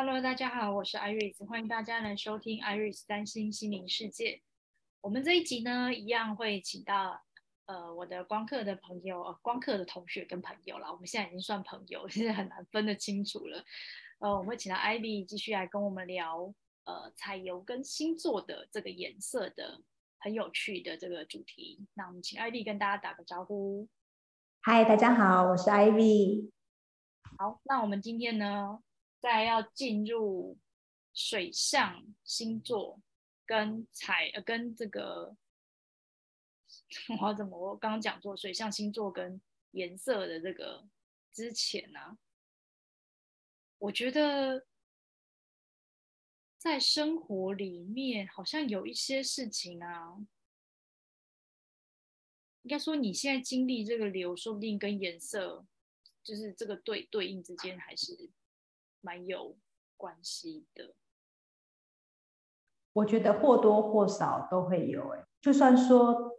[0.00, 4.40] Hello，大家好，我是 Iris，欢迎大家来收听 Iris 占星心灵世界。
[5.00, 7.20] 我们这一集呢，一样会请到
[7.66, 10.92] 呃我的光课的朋友，呃，光课的同学跟朋友啦。
[10.92, 13.64] 我们现在已经算朋友，现在很难分得清楚了。
[14.20, 16.54] 呃，我们会请到 Ivy 继续来跟我们聊
[16.84, 19.82] 呃彩油跟星座的这个颜色的
[20.20, 21.84] 很有趣的这个主题。
[21.94, 23.88] 那我们请 Ivy 跟大家打个招呼。
[24.60, 26.52] 嗨，大家好，我是 Ivy。
[27.36, 28.80] 好，那我们今天呢，
[29.20, 30.58] 在要进入
[31.12, 33.00] 水象星座
[33.44, 35.36] 跟彩呃跟这个，
[37.20, 37.58] 我怎么？
[37.58, 39.40] 我刚刚讲过水象星座跟
[39.72, 40.88] 颜色的这个
[41.32, 42.18] 之前呢、啊，
[43.78, 44.66] 我觉得
[46.56, 50.16] 在生活里面好像有一些事情啊，
[52.62, 55.66] 应该说你现在经历这个流，说不定跟颜色。
[56.20, 58.28] 就是这个对对应之间还是
[59.08, 59.56] 蛮有
[59.96, 60.94] 关系的。
[62.92, 66.38] 我觉得或多或少都会有哎，就算说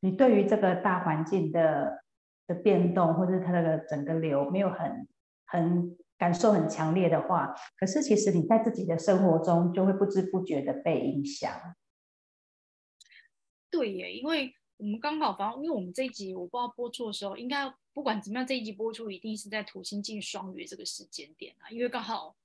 [0.00, 2.04] 你对于这个大环境的
[2.46, 5.08] 的变动，或者是它的整个流没有很
[5.46, 11.50] 很感受很强烈的话，可是其实你在自己的生活中就会不知不觉的被影响。
[13.70, 17.72] 对耶，因为我们刚好，反正因为我们这一集我不知道播出的时候应该。
[17.92, 22.36] 不管怎么样，这一集播出一定是在土星进双鱼这个时间点啊，因为刚好，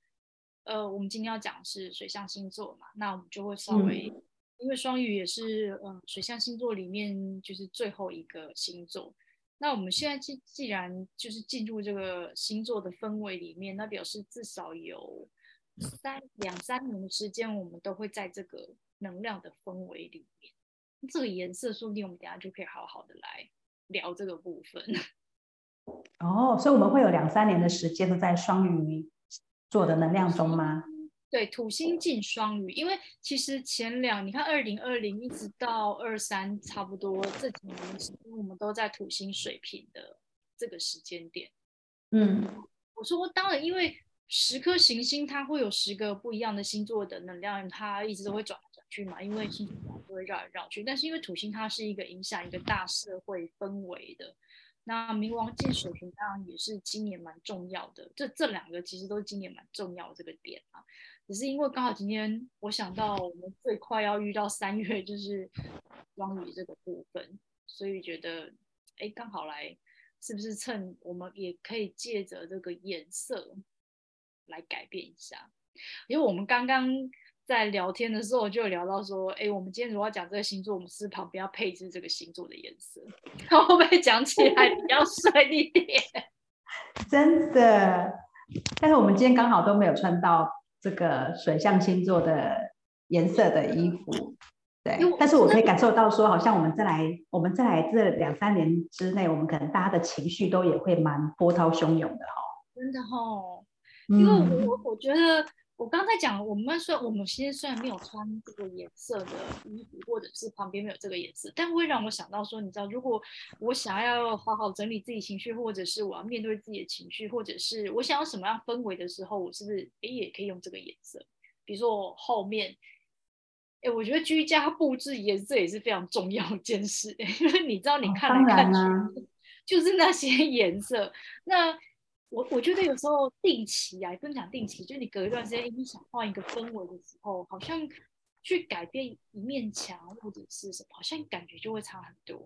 [0.64, 4.24] 呃，我们今天要讲的是水象星座嘛，那我们就会稍微，嗯、
[4.58, 9.14] 因为双鱼也是嗯、呃、水象星座里面就是最后一个星座，
[9.60, 15.30] 那我们现在既既然就是进入这个星座的氛围里面，那表示至少有
[15.80, 20.52] 三两三年的时间，我们都会在这个能量的氛围里面，
[21.08, 23.50] 这个颜色说不定我们等下就可以好好的来
[23.88, 24.84] 聊这个部分。
[26.20, 29.10] 哦，所以我们会有两三年的时间都在双鱼
[29.70, 30.84] 座的能量中吗？
[31.30, 40.20] 对，土星进双鱼，因为其实前两，你看二零二零一直到二三，差不多这几年时间，我们都在土星水平的
[40.58, 41.52] 这个时间点。
[42.12, 42.48] 嗯，
[42.96, 43.98] 我说当然，因为
[44.28, 48.58] 十颗行星它会有十个不一样的星座的能量，它一直都会转
[48.90, 54.36] 去嘛，因为星座都会绕来绕去，但是因为土星它是一个影响一个大社会氛围的。
[54.88, 60.84] 那冥王进水瓶当然也是今年蛮重要的，这这两个其实都是今年蛮重要的这个点啊。
[61.28, 65.50] 只是因为刚好今天我想到我们最快要遇到三月就是
[66.16, 68.54] 双鱼这个部分，所以觉得
[68.98, 69.76] 哎，刚好来
[70.22, 73.58] 是不是趁我们也可以借着这个颜色
[74.46, 75.52] 来改变一下？
[76.08, 76.88] 因为我们刚刚。
[77.46, 83.00] 在聊天的时候就有聊到说，哎，我们今天如果要讲这个星座，我们是旁边要配置这个星座的颜色，
[83.50, 85.86] 然后会不会讲起来比较顺一点？
[87.08, 88.12] 真的，
[88.82, 90.50] 但是我们今天刚好都没有穿到
[90.82, 92.52] 这个水象星座的
[93.10, 94.36] 颜色的衣服，
[94.84, 94.98] 对。
[95.20, 102.42] 但是我可以感受到说，好像我们再来，我们再来这两三年之内，我们可能大家的情绪都也会蛮波涛汹涌的哈。
[102.74, 103.64] 真的哈、哦，
[104.08, 105.46] 因为我我觉得。
[105.78, 109.32] 我刚才讲，我们虽然我们现在虽然没有穿这个颜色的
[109.66, 113.22] 衣服，或者是旁边没有这个颜色，但会让我想到说，你知道，如果
[113.60, 121.26] 我想要好好整理自己情绪，或者是我要面对自己的情绪，或者是我想要什么样氛围的时候，我是不是诶也可以用这个颜色？
[121.66, 122.78] 比如说我后面，
[123.82, 129.14] 诶，我觉得居家布置颜色也是非常重要的一件事，因为你知道，你看来看去，哦，
[129.66, 131.12] 就是那些颜色，
[131.44, 131.78] 那。
[132.36, 137.80] 我我觉得有时候定期啊，不能讲定期，就你隔一段时间，你想换一个氛围的时候，好像
[138.44, 142.46] 去改变一面墙或者是什么，好像感觉就会差很多。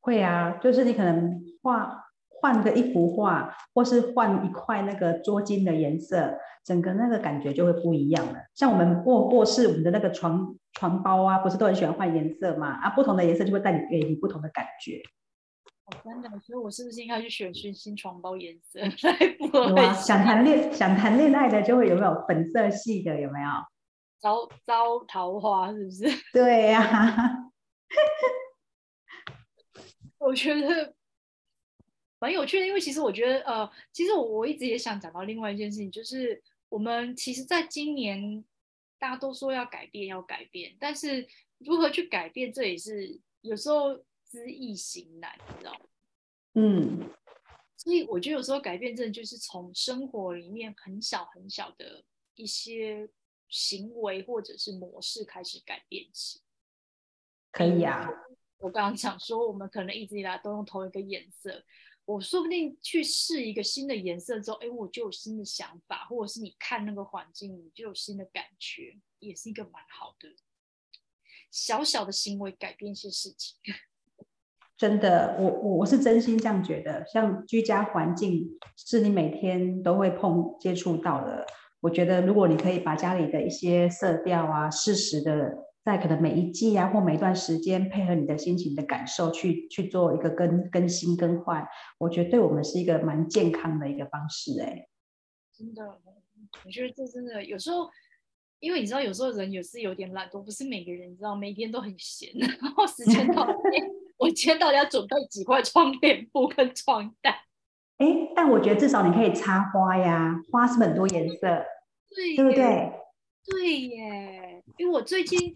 [0.00, 8.46] 会啊，就是你可能画换个一幅画，或是换一块那个桌巾的颜色，整个那个感觉就会不一样了。
[8.56, 12.72] 像我们卧卧室，我们的那个床床包啊，不是都很喜欢换颜色嘛？
[12.80, 15.00] 啊，不同的颜色就会带你给你不同的感觉。
[16.04, 19.74] 真的，所以我是不是应该去选新新床包颜色来符合？
[19.80, 23.48] 啊、想谈恋想谈恋爱的就会有没有粉色系的有没有？
[24.20, 26.04] 招招桃花是不是？
[26.32, 27.50] 对呀、啊，
[30.18, 30.94] 我觉得
[32.18, 38.44] 蛮有趣的，因为其实我觉得呃，其实我我一直也想讲到另外一件事情，就是我们其实在今年
[38.98, 41.26] 大家都说要改变要改变，但是
[41.58, 43.98] 如何去改变，这也是有时候。
[44.28, 45.80] 知易行难，你知道吗？
[46.54, 47.10] 嗯，
[47.76, 52.04] 所以我觉得有时候改变真的就是从生活里面很小很小的
[52.34, 53.08] 一些
[53.48, 56.42] 行为或者是模式开始改变起。
[57.50, 58.06] 可以啊，
[58.58, 61.64] 我刚刚讲说，我们可能一直以来都用同一个颜色，
[62.04, 70.34] 我说不定去试一个新的颜色之后，哎，我就有新的想法，或者是你看那个环境，你就有新的感觉，也是一个蛮好的
[71.50, 73.56] 小小的行为改变一些事情。
[74.78, 77.04] 真的，我我我是真心这样觉得。
[77.12, 81.44] 像居家环境是你每天都会碰接触到的，
[81.80, 85.66] 我觉得如果你可以把家里的一些色调啊，适时的。
[85.84, 91.66] 在可能每一季啊，或每一段时间，配合你的心情的感受去去做一个更更新更换，
[91.98, 94.60] 我觉得对我们是一个蛮健康的一个方式。
[94.60, 94.86] 哎，
[95.56, 95.98] 真的，
[96.66, 97.88] 我觉得这真的有时候，
[98.60, 103.54] 因为你知道，有时候人也是有点懒惰，不是每个人你知道每天都很闲，然后时间到了，
[104.28, 107.34] 我今天到底要准备几块窗帘布跟床单？
[107.96, 111.64] 哎，但我觉得至少你可以插花呀，花是很多颜色，
[112.14, 112.92] 对，对不对？
[113.46, 115.54] 对耶，因为我最近。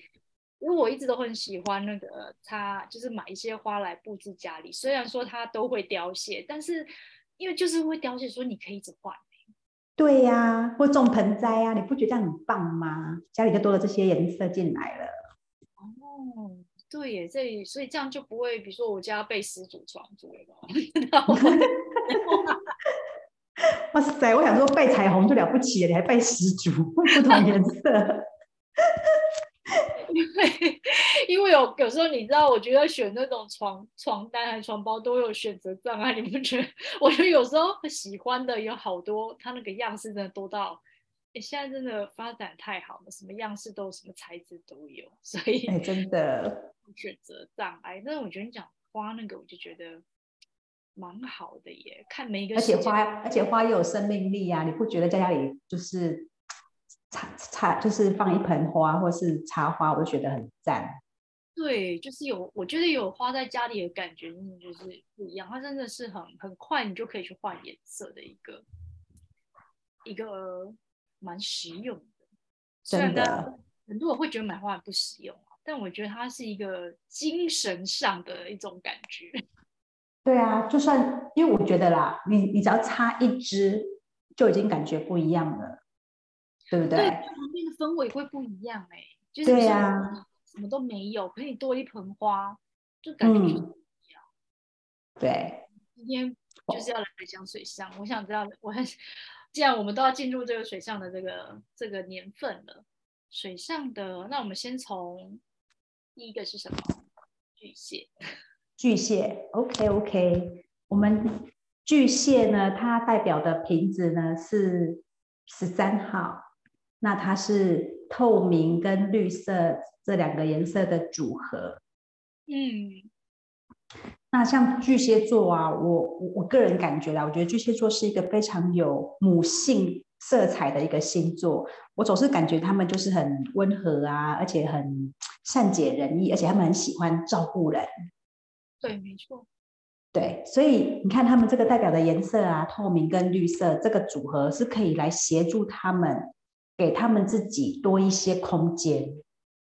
[0.65, 4.71] 因为我一直都很喜欢那个插，就是买一些花来布置家里。
[4.71, 6.87] 虽然说它都会凋谢，但是
[7.37, 9.13] 因为就是会凋谢，所以你可以一直换。
[9.97, 13.19] 对呀、啊，或种盆栽啊，你不觉得这样很棒吗？
[13.33, 15.07] 家里就多了这些颜色进来了。
[15.75, 16.55] 哦，
[16.93, 20.05] 对耶，这所以这样就不会，比如说我家被失主床。
[23.95, 27.81] 哇塞，我想说被彩虹就了不起了，你还被失主，不同颜色。
[30.13, 30.81] 因为，
[31.29, 36.69] 因为有有时候你知道，我觉得选那种床床单还是床包都有选择障碍，你不觉得？
[37.01, 40.79] 我觉得有时候喜欢的有好多，它那个样式真的多到，
[41.35, 48.03] 哎，现在真的发展太好了，什么样式都有，什么材质都有， 所以哎，真的选择障碍。
[48.05, 50.03] 但是我觉得你讲花那个，我就觉得
[50.95, 56.29] 蛮好的耶，看每一个，而且花，而且花又有生命力啊，你不觉得在家里就是？
[57.13, 60.89] 插插就是放一盆花，或是插花，我就觉得很赞。
[61.55, 65.47] 对，就是有，我觉得有花在家里的感觉，就是不一样。
[65.47, 68.65] 它真的是很很快，你就可以去换颜色的一个
[70.07, 70.73] 一个
[71.23, 72.05] 蛮实用的。
[72.83, 79.33] 真的，很多人会觉得买花很不实用，但我觉得它是一个精神上的一种感觉。
[80.25, 83.83] 对啊，就算因为我觉得啦，你你只要插一支，
[84.37, 85.79] 就已经感觉不一样了。
[86.71, 86.97] 对不对？
[87.01, 92.57] 对，旁边的氛围会不一样哎、欸，就是对呀、啊，什么都没有，可以多一盆花，
[93.03, 93.63] 就感觉不一样。
[93.67, 96.35] 嗯、对，今天
[96.69, 98.83] 就是要来讲水象，我想知道，我很，
[99.53, 102.85] 既然我们都要进入这个水象的这个这个年份了，
[103.31, 105.39] 水象的，那我们先从
[106.15, 106.79] 第一个是什么？
[107.55, 108.09] 巨蟹。
[108.77, 111.53] 巨蟹，OK OK，我们
[111.85, 115.03] 巨蟹呢，它代表的瓶子呢是
[115.47, 116.43] 十三号。
[117.05, 121.83] 那它是透明跟绿色这两个颜色的组合，
[122.47, 123.11] 嗯，
[124.33, 131.65] 那像巨蟹座啊，我我我个人感觉啦，我觉得巨蟹座是一个非常有母性色彩的一个星座，
[131.95, 135.15] 我总是感觉他们就是很温和啊，而且很
[135.45, 137.85] 善解人意，而且他们很喜欢照顾人。
[138.81, 139.47] 对，没错。
[140.13, 146.21] 对，所以你看他们这个代表的颜色啊，透明跟绿色这个组合是可以来协助他们。
[146.79, 149.07] 给他们自己多一些空间，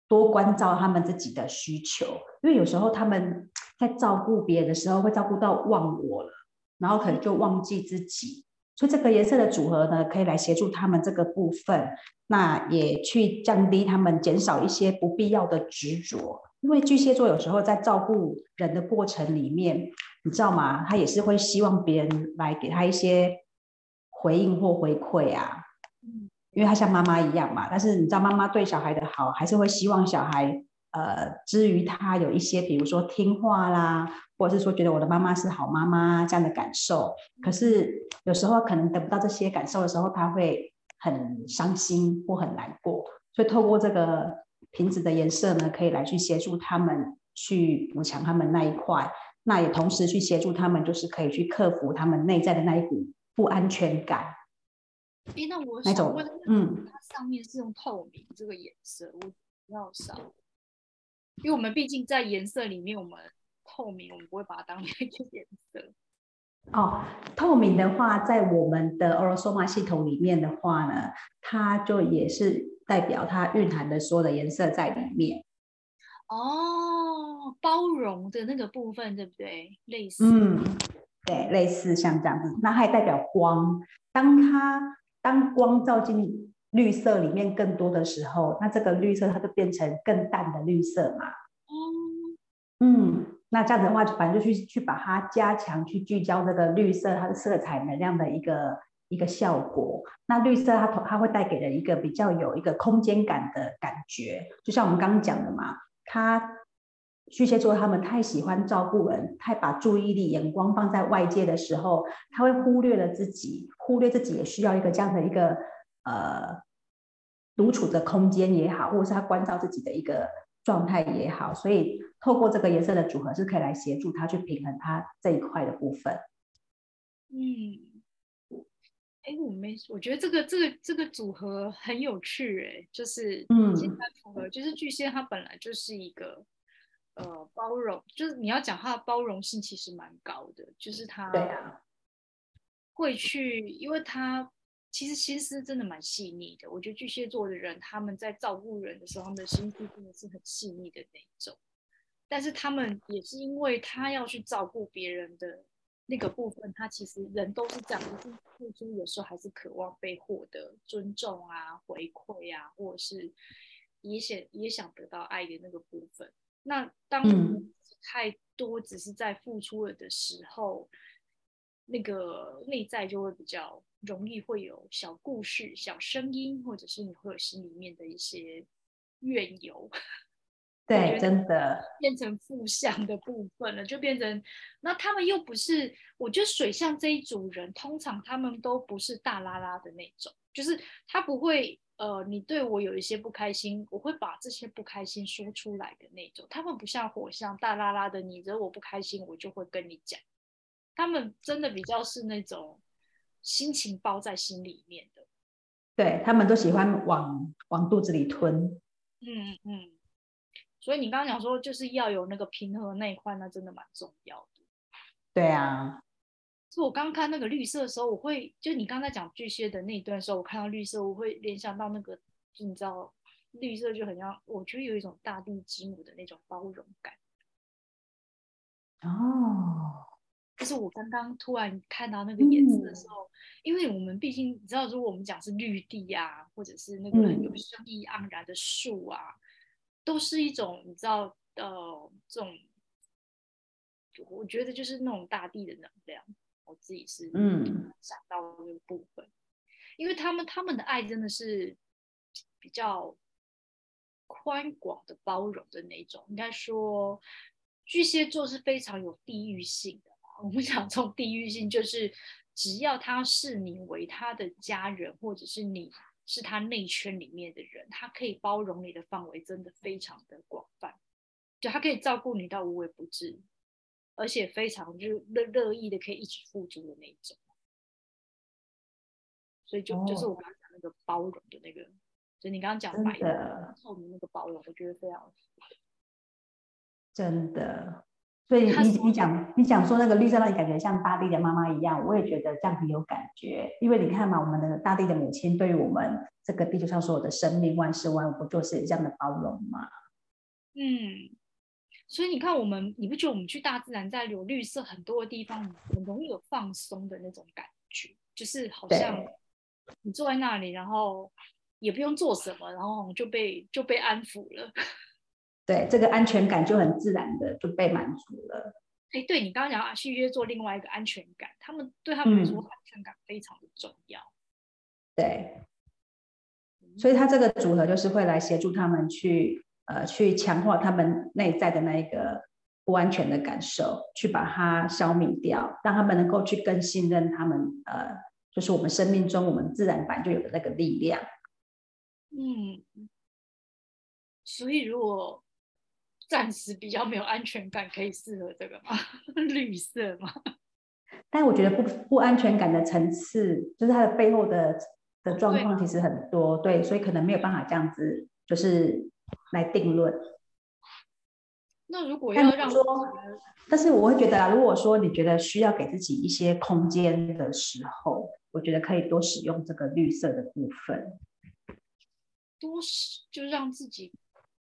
[0.10, 2.08] 多关照他们自己的需求，
[2.42, 3.48] 因为有时候他们
[3.78, 6.30] 在照顾别人的时候，会照顾到忘我了，
[6.78, 8.46] 然后可能就忘记自己。
[8.76, 11.90] 所以这个颜色的组合呢，可以来协助他们这个部分，
[12.28, 16.42] 那也去降低他们，减少一些不必要的执着。
[16.62, 19.90] 因为巨蟹座有时候在照顾人的过程里面，
[20.24, 20.84] 你知道吗？
[20.88, 23.32] 他也是会希望别人来给他一些
[24.10, 25.62] 回应或回馈啊。
[26.52, 30.64] 因为他像妈妈一样嘛，但是你知道妈妈对小孩的好，还是会希望小孩，
[30.96, 37.14] 呃，之于他有一些，比如说听话啦，或者是说觉得我的妈妈是好妈妈这样的感受。
[37.44, 43.04] 可是有时候可能得不到这些感受的时候，他会很伤心或很难过。
[43.34, 44.34] 所以透过这个
[44.72, 49.12] 瓶子的颜色呢，可以来去协助他们去补强他们那一块，
[49.44, 54.34] 那也同时去协助他们，就是可以去克服他们内在的那一股不安全感。
[55.36, 60.14] 哎，那我想问，嗯，它上面是用透明这个颜色，我比较少，
[61.44, 63.20] 因为我们毕竟在颜色里面，我们
[63.64, 65.92] 透明，我们不会把它当成 一个颜色。
[66.72, 67.04] 哦，
[67.36, 71.12] 透明的话，在我们的 Aurosoma 系统里面的话呢，
[71.42, 75.44] 它就也是代表它蕴含的所有的颜色在里面。
[76.28, 79.78] 哦，包容的那个部分，对不对？
[79.86, 80.64] 类似，嗯，
[81.26, 84.98] 对，类似像这样子，那还代表光，当它。
[85.26, 86.45] 当光照进
[86.76, 91.26] 绿色里面更多的时候，那这个绿色它就变成更淡的绿色嘛。
[92.82, 98.78] 嗯，嗯，那这样子的话，反正就去去把它加强，去聚焦这个绿色它的色彩能量的一个
[99.08, 100.04] 一个效果。
[100.28, 106.52] 那绿色它它会带给人一个比较有一个空间感的感觉，就像我们刚刚讲的嘛，它
[107.32, 115.58] 巨蟹座他们太喜欢照顾人，太把注意力眼光放在外界的时候，他会忽略了自己，忽略自己也需要一个这样的一个
[116.06, 116.64] 呃
[117.56, 120.30] 独处的空间也好，或者是他关照自己的一个
[120.64, 122.00] 状态也好，所以。
[122.22, 126.18] 透过这个颜色的组合是可以来协助他去平衡他这一块的部分。
[127.28, 128.02] 嗯，
[129.22, 133.76] 哎，我没，我觉得这个这个这个组合很有趣，哎，就是嗯，
[134.24, 136.44] 合，就是巨蟹，它本来就是一个
[137.14, 141.82] 呃包容，就是你要讲它的包容性其实蛮高的，就是他对啊，
[142.94, 144.52] 会去，因为它。
[144.96, 151.58] 其实心思真的蛮细腻的，我觉得巨蟹座的人他们在照顾人的时候，他们的心思真的是很细腻的那种。
[152.30, 155.66] 但是他们也是因为他要去照顾别人的
[156.06, 163.34] 那个部分，他其实人都是这样，就是付出有时候还是渴望被获得尊重啊、回馈啊，或者是
[164.00, 166.32] 也想也想得到爱的那个部分。
[166.64, 167.22] 那当
[168.02, 170.98] 太多只是在付出了的时候，嗯、
[171.88, 178.66] 那个内在就会比较容易会有小故事、小声音，或者是你会有心里面的一些
[179.20, 179.90] 怨尤。
[180.88, 184.44] 对，真的变成负向的部分了，就变成
[184.82, 196.46] 那他们又不是，我觉得水象这一组人，通常他们都不是大拉拉的那种，就是他不会呃，你对我有一些不开心，我会把这些不开心说出来的那种。
[196.52, 200.20] 他们不像火象大拉拉的，你惹我不开心，我就会跟你讲。
[200.94, 202.80] 他们真的比较是那种
[203.46, 205.28] 心情包在心里面的，
[205.96, 208.82] 对，他们都喜欢往往肚子里吞，
[209.22, 209.92] 嗯嗯。
[210.80, 214.64] 所以你刚刚讲说，就是要有那个平衡那一块，那真的蛮重要的。
[215.32, 216.04] 对啊，
[216.72, 222.20] 是我刚看那个绿色的时候，我会就你刚才讲巨蟹的那一段的时候，我看到绿色，我会联想到那个，
[222.58, 223.14] 你知道，
[223.52, 227.14] 绿色就很像，我觉得有一种大地之母的那种包容感。
[229.02, 230.15] 哦，
[230.58, 233.32] 就是我刚刚突然看到那个颜色的时候，嗯、
[233.64, 239.20] 因为我们毕竟你知道，如果我们讲是绿地啊，或者是那个很有生意盎然的树啊。
[239.20, 239.42] 嗯
[240.06, 242.56] 都是一种你知道，呃，这种，
[244.30, 246.24] 我觉得就是那种大地的能量。
[246.64, 249.32] 我自己是嗯想到这个部分，嗯、
[249.98, 251.76] 因为他们他们的爱真的是
[252.60, 253.18] 比较
[254.28, 256.24] 宽广的包容的那种。
[256.30, 257.20] 应该说，
[257.84, 260.12] 巨蟹座是非常有地域性的。
[260.44, 262.14] 我们讲这种地域性，就是
[262.54, 265.92] 只要他视你为他的家人，或者是你。
[266.28, 271.00] 是他内圈里面的人，他可以包容你的范围真的非常的广泛，
[271.60, 273.40] 就他可以照顾你到无微不至，
[274.16, 277.38] 而且非常就乐乐意的可以一起付出的那一种。
[279.68, 281.88] 所以就、哦、就是我刚刚讲那个包容的那个，
[282.40, 285.32] 就你刚刚讲白的透明那个包容，我觉得非常
[287.14, 288.08] 真的。
[288.48, 293.72] 所以你你讲你讲说那个绿色让你感觉像大地的妈妈一样，我也觉得这样很有感觉。
[293.82, 299.88] 因为你看嘛，我们的大地的母亲对于我们这个地球上所有的生命万事万物，不就是这样的包容吗？
[300.76, 301.36] 嗯，
[302.08, 309.26] 所以你看我们，你不觉得我们去大自然，在有绿色很多的地方，很容易有放松的那种感觉，就是好像
[310.04, 311.32] 你坐在那里，然后
[311.80, 314.72] 也不用做什么，然后就被就被安抚了。
[315.66, 318.74] 对，这个安全感就很自然的就被满足了。
[319.12, 324.20] 哎，对你刚刚讲啊，续约做另外一个安全感，他们对他们来说安全感非常的重要。
[324.20, 325.66] 嗯、对，
[326.98, 332.44] 所以他这个组合就是会来协助他们去呃去强化他们内在的那一个
[332.84, 338.18] 不安全的感受，去把它消灭掉，让他们能够去更信任他们呃，
[338.52, 341.22] 就是我们生命中我们自然版就有的那个力量。
[342.30, 343.10] 嗯，
[344.44, 345.42] 所以如果。
[346.28, 348.98] 暂时比较没有安全感，可以适合这个吗？
[349.36, 350.34] 绿色吗？
[351.30, 354.78] 但我觉得不不安全感的层次，就是它的背后的
[355.24, 359.10] 的状况其实很多，对，对，所以可能没有办法这样子就是
[359.52, 360.14] 来定论。
[361.88, 362.84] 那如果要让说，
[363.70, 371.20] 但是我会觉得啊，如果说你觉得需要给自己一些空间的时候，我觉得可以多使用这个绿色的部分，
[372.60, 374.12] 多使就让自己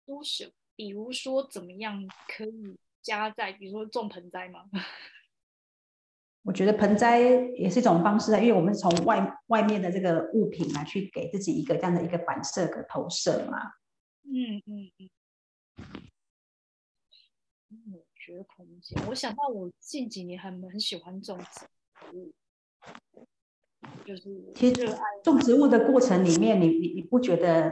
[0.06, 0.52] 多使。
[0.76, 4.66] 比如说，怎么样可以加在，比如说种盆栽吗？
[6.44, 13.74] 我觉得盆栽也是一种方式啊，因为我们从外外面的这个物品来去给自己一个这样的一个反射和投射嘛。
[14.24, 15.10] 嗯嗯嗯。
[18.16, 21.68] 觉空间，我想到我近几年还蛮喜欢种植
[22.18, 22.34] 物，
[24.04, 27.72] 就是其实种植物的过程里面，你你你不觉得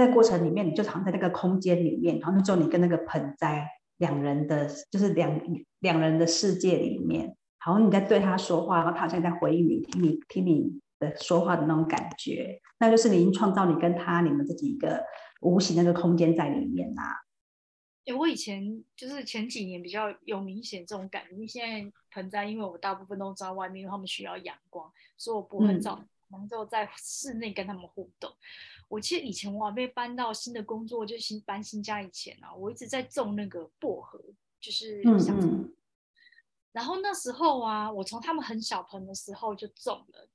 [0.00, 3.68] 在过程里面，你就藏在那个空间里面，然后就你跟那个盆栽
[3.98, 5.38] 两人的，就是两
[5.80, 15.04] 两人的世界里面，好像你在对他说话，然后他好像在回应你，听你听你的说话的那种感觉，那就是你已经创造你跟他你们自己一个
[15.42, 17.14] 无形的那个空间在里面啦、啊。
[18.06, 28.28] 哎，我以前就是前几年比较有明显这种感觉，因为现在盆栽，因为我大部分都在外面，他们需要阳光，所以我不会找能够在室内跟他们互动。
[28.30, 28.36] 嗯、
[28.88, 34.18] 我记得以前我还没搬到新的工作，就新搬新家以前啊，我一直在种那个薄荷，
[34.60, 35.74] 就是想嗯嗯，
[36.72, 40.28] 然后那时候啊，我从他们很小盆的时候就种了，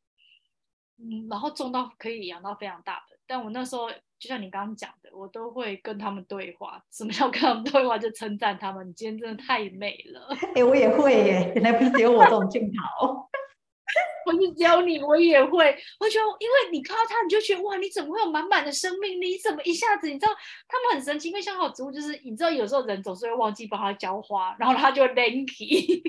[0.97, 3.89] 嗯，然后种到可以养到非常大的，但我那时候。
[4.19, 6.83] 就像你刚刚讲的，我都会跟他们对话。
[6.89, 7.99] 什么叫跟他们对话？
[7.99, 10.35] 就称赞他们，你今天真的太美了。
[10.41, 13.29] 哎、欸，我也会耶，原来不是只有我这种镜头。
[14.31, 15.75] 不是教你，我也会。
[15.99, 19.29] 我觉得，因为你看到它，你就觉得哇，你怎么会有满满的生命力？
[19.31, 20.07] 你怎么一下子？
[20.07, 20.31] 你知道
[20.67, 26.01] 他们很神奇，因为像好植物，就是你知道，有时候人总是会忘记帮他浇花，然后他就 lanky。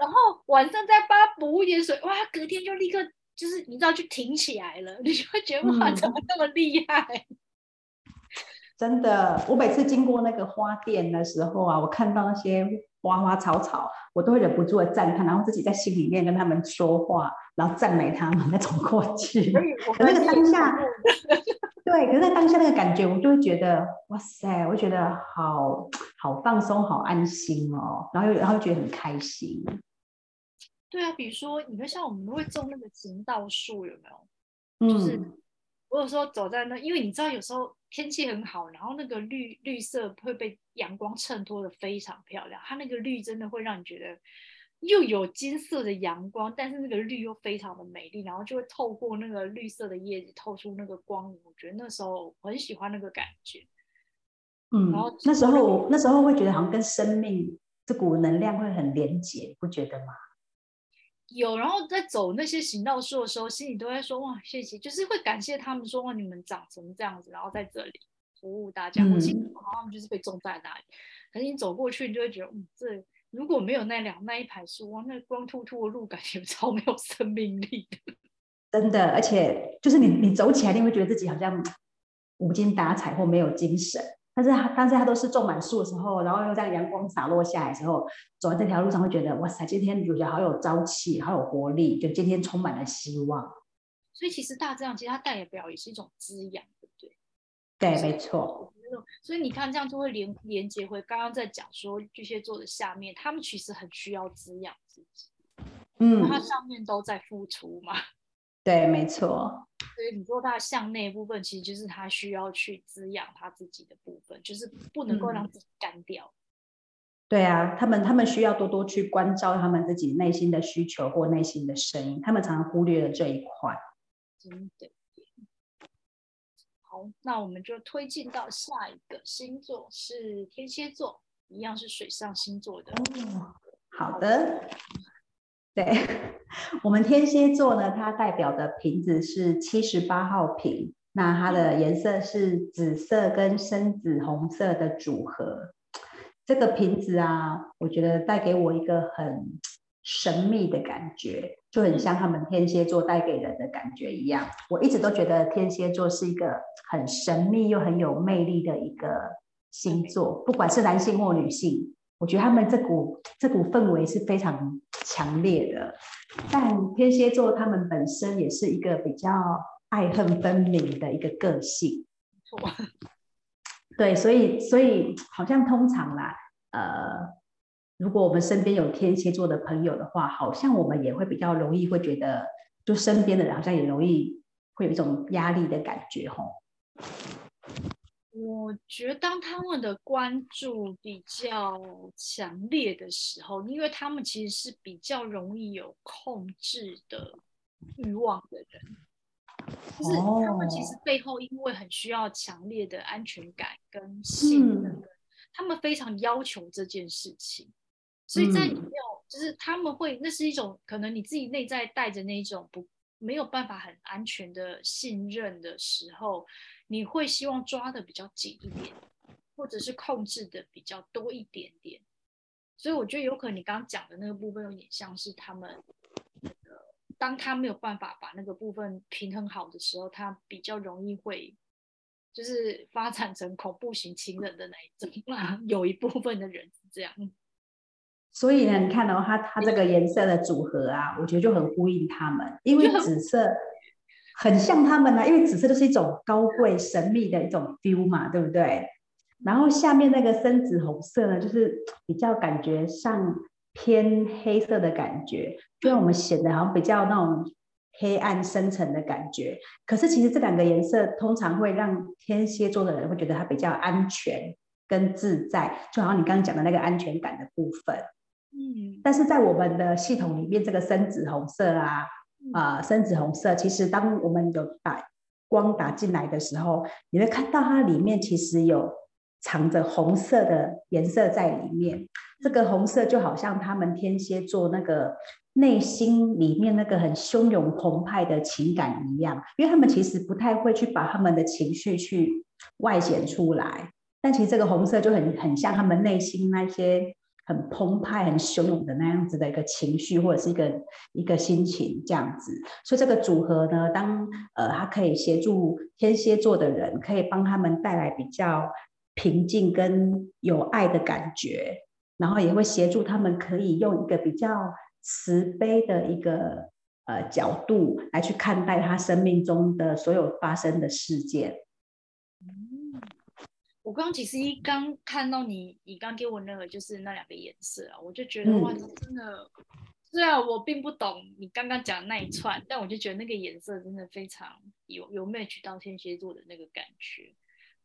[0.00, 2.98] 然后晚上再帮他补一点水，哇，隔天就立刻。
[3.36, 7.06] 就是你知道就挺起来了，你就会觉得哇，怎么这么厉害？
[8.78, 12.64] 真的，我每次经过那个花店的时候啊，我看到那些
[13.02, 19.50] 花花草草，我都会忍不住的赞叹，然后自己在心里面跟他们说话，然后赞美他们，那种过去。
[19.52, 20.78] 可那个当下，
[21.84, 25.88] 对，可是在当下那个感觉，我就会觉得哇塞，我觉得好
[26.20, 29.64] 好放松，好安心哦，然后又然后觉得很开心。
[30.88, 34.94] 对啊，比如说，你看像我们会种那个行道树，有没有？
[34.94, 35.20] 就是
[35.88, 42.60] 我有时候走在那，因为你知道，有时候天气很好，然后那个绿绿色会被阳光衬托的非常漂亮。
[42.64, 44.18] 它那个绿真的会让你觉得
[44.80, 51.32] 又有金色的阳光，但是那个绿又非常的美丽，然后就会透过那个绿色的叶子透出那个光。
[51.44, 53.60] 我觉得那时候我很喜欢那个感觉。
[54.70, 60.12] 嗯，然后那时候那时候会觉得好像跟生命这股能量会很连结，不觉得吗？
[61.28, 68.00] 有，然后在走那些行道树的时候，心里都在说哇，谢谢，就是会感谢他们说哇，你们长成这样子，然后在这里
[68.40, 69.02] 服务大家。
[69.02, 70.84] 嗯、我心里好像就是被种在那里，
[71.32, 78.14] 可是你走过去，你就会觉得，嗯，这如果没有那两那一排树，哇，那光秃秃的路感觉 超没有生命力的。
[78.70, 81.62] 真的，而且就是你你走起来，你会觉得自己好像
[82.38, 84.02] 无精打采或没有精神。
[84.38, 88.06] 但是它，但是它都是种满树的时候，然后又在阳光洒落下来的时候，
[88.38, 93.52] 走在这条路上会觉得，哇塞，今天我觉得好有朝气，好有活力，就今天充满了希望。
[94.12, 97.16] 所以其实大自然其实它代表也是一种滋养，对不对？
[97.80, 98.72] 对，没错。
[99.22, 105.26] 所以你看这样就会连连接回刚刚在讲说巨蟹座的下面，他们其实很需要滋养自己，
[105.98, 107.94] 嗯，他上面都在付出嘛。
[108.62, 109.67] 对，没错。
[109.94, 116.24] 所以你说他向内部分，其实就是他需要去滋养他自己的部分，就是不能够让自己干掉。
[116.26, 116.34] 嗯、
[117.28, 123.76] 对啊，他们他们需要多多去关照他们自己内心的需求或内心的声音，他们常常忽略了这一块。
[124.38, 124.90] 真的。
[126.80, 132.92] 好，那我们就推进到下一个星座，是天蝎座，一样是水上星座的。
[132.92, 133.54] 哦、
[133.90, 134.68] 好的。
[135.78, 135.86] 对，
[136.82, 145.72] 我们天蝎座呢，它代表的瓶子是七十八号瓶，那它的颜色是紫色跟深紫红色的组合。
[146.44, 149.60] 这个瓶子啊，我觉得带给我一个很
[150.02, 154.48] 神秘的感觉，就很像他们天蝎座带给人的感觉一样。
[154.70, 156.60] 我一直都觉得天蝎座是一个
[156.90, 159.08] 很神秘又很有魅力的一个
[159.70, 161.94] 星座，不管是男性或女性。
[162.18, 164.80] 我觉得他们这股这股氛围是非常
[165.18, 165.96] 强烈的，
[166.52, 169.28] 但天蝎座他们本身也是一个比较
[169.88, 172.06] 爱恨分明的一个个性。
[172.44, 172.70] 错，
[173.98, 176.36] 对，所以所以好像通常啦，
[176.70, 177.34] 呃，
[177.96, 182.46] 如果我们身边有天蝎座的朋友的话，好像我们也会比较容易会觉得，
[182.84, 184.40] 就身边的人好像也容易
[184.74, 186.52] 会有一种压力的感觉，吼。
[188.40, 191.80] 我觉得当他们的关注比较
[192.16, 197.36] 强烈的时候，因为他们其实是比较容易有控制的
[197.96, 198.96] 欲望的人，
[199.98, 205.02] 就是他们其实背后因为很需要强烈的安全感跟信任，
[205.52, 207.72] 他们非常要求这件事情，
[208.26, 212.86] 所以在你没有，就是他们会，那是一种可能你自己内在带着那一种不
[213.18, 216.46] 没有办法很安全的信任的时候。
[216.88, 218.94] 你会希望抓的比较紧一点，
[219.56, 222.00] 或者是控制的比较多一点点。
[222.76, 225.82] 所以我觉得有可能你刚刚讲的那个部分有点像是他们
[226.40, 231.56] 那个，当他没有办法把那个部分平衡好的时候，他比较容易会
[232.32, 235.60] 就是发展成恐怖型情人的那一种啊。
[235.66, 237.12] 有一部分的人是这样。
[238.32, 243.52] 所以呢，你看到、哦、它它这个颜色的组合啊，我觉得就很呼应他们，因为紫色
[244.38, 248.86] 很像他们呢、啊，因为紫色就是一种高贵神秘的一种 feel 嘛，对不对？
[249.44, 253.34] 然后下面那个深紫红色呢，就是比较感觉上
[253.72, 257.44] 偏黑色的感觉，就让我们显得好像比较那种
[258.00, 259.58] 黑暗深沉的感觉。
[259.86, 264.54] 可是其实这两个颜色通常会让天蝎座的人会觉得它比较安全
[264.88, 267.96] 跟自在，就好像你刚刚讲的那个安全感的部分。
[268.50, 272.06] 嗯，但是在我们的系统里面，这个深紫红色啊，
[272.52, 275.04] 啊、深紫红色，其实当我们有打
[275.48, 278.92] 光打进来的时候，你会看到它里面其实有。
[279.40, 282.08] 藏着红色的颜色在里面，
[282.42, 285.14] 这个红色就好像他们天蝎座那个
[285.52, 292.44] 内心里面那个很汹涌澎湃的情感一样，因为他们其实不太会去把他们的情绪去
[292.78, 297.14] 外显出来，但其实这个红色就很很像他们内心那些
[297.48, 300.72] 很澎湃、很汹涌的那样子的一个情绪或者是一个
[301.12, 302.52] 一个心情这样子，
[302.84, 308.70] 所以这个组合呢，当呃，它可以协助天蝎座的人，可以帮他们带来比较。
[309.20, 311.74] 平静跟有爱的感觉，
[312.18, 316.68] 然后也会协助他们可以用一个比较慈悲的一个
[317.04, 321.52] 呃角度来去看待他生命中的所有发生的事件。
[323.88, 329.50] 嗯，我刚刚其实一刚看到你，你刚给我那个就是那两个颜色啊，我就觉得哇，真的，
[330.04, 337.34] 虽然我并不懂你刚刚讲的那一串，但我就觉得那个颜色真的非常有有 match 到天蝎座的那个感觉。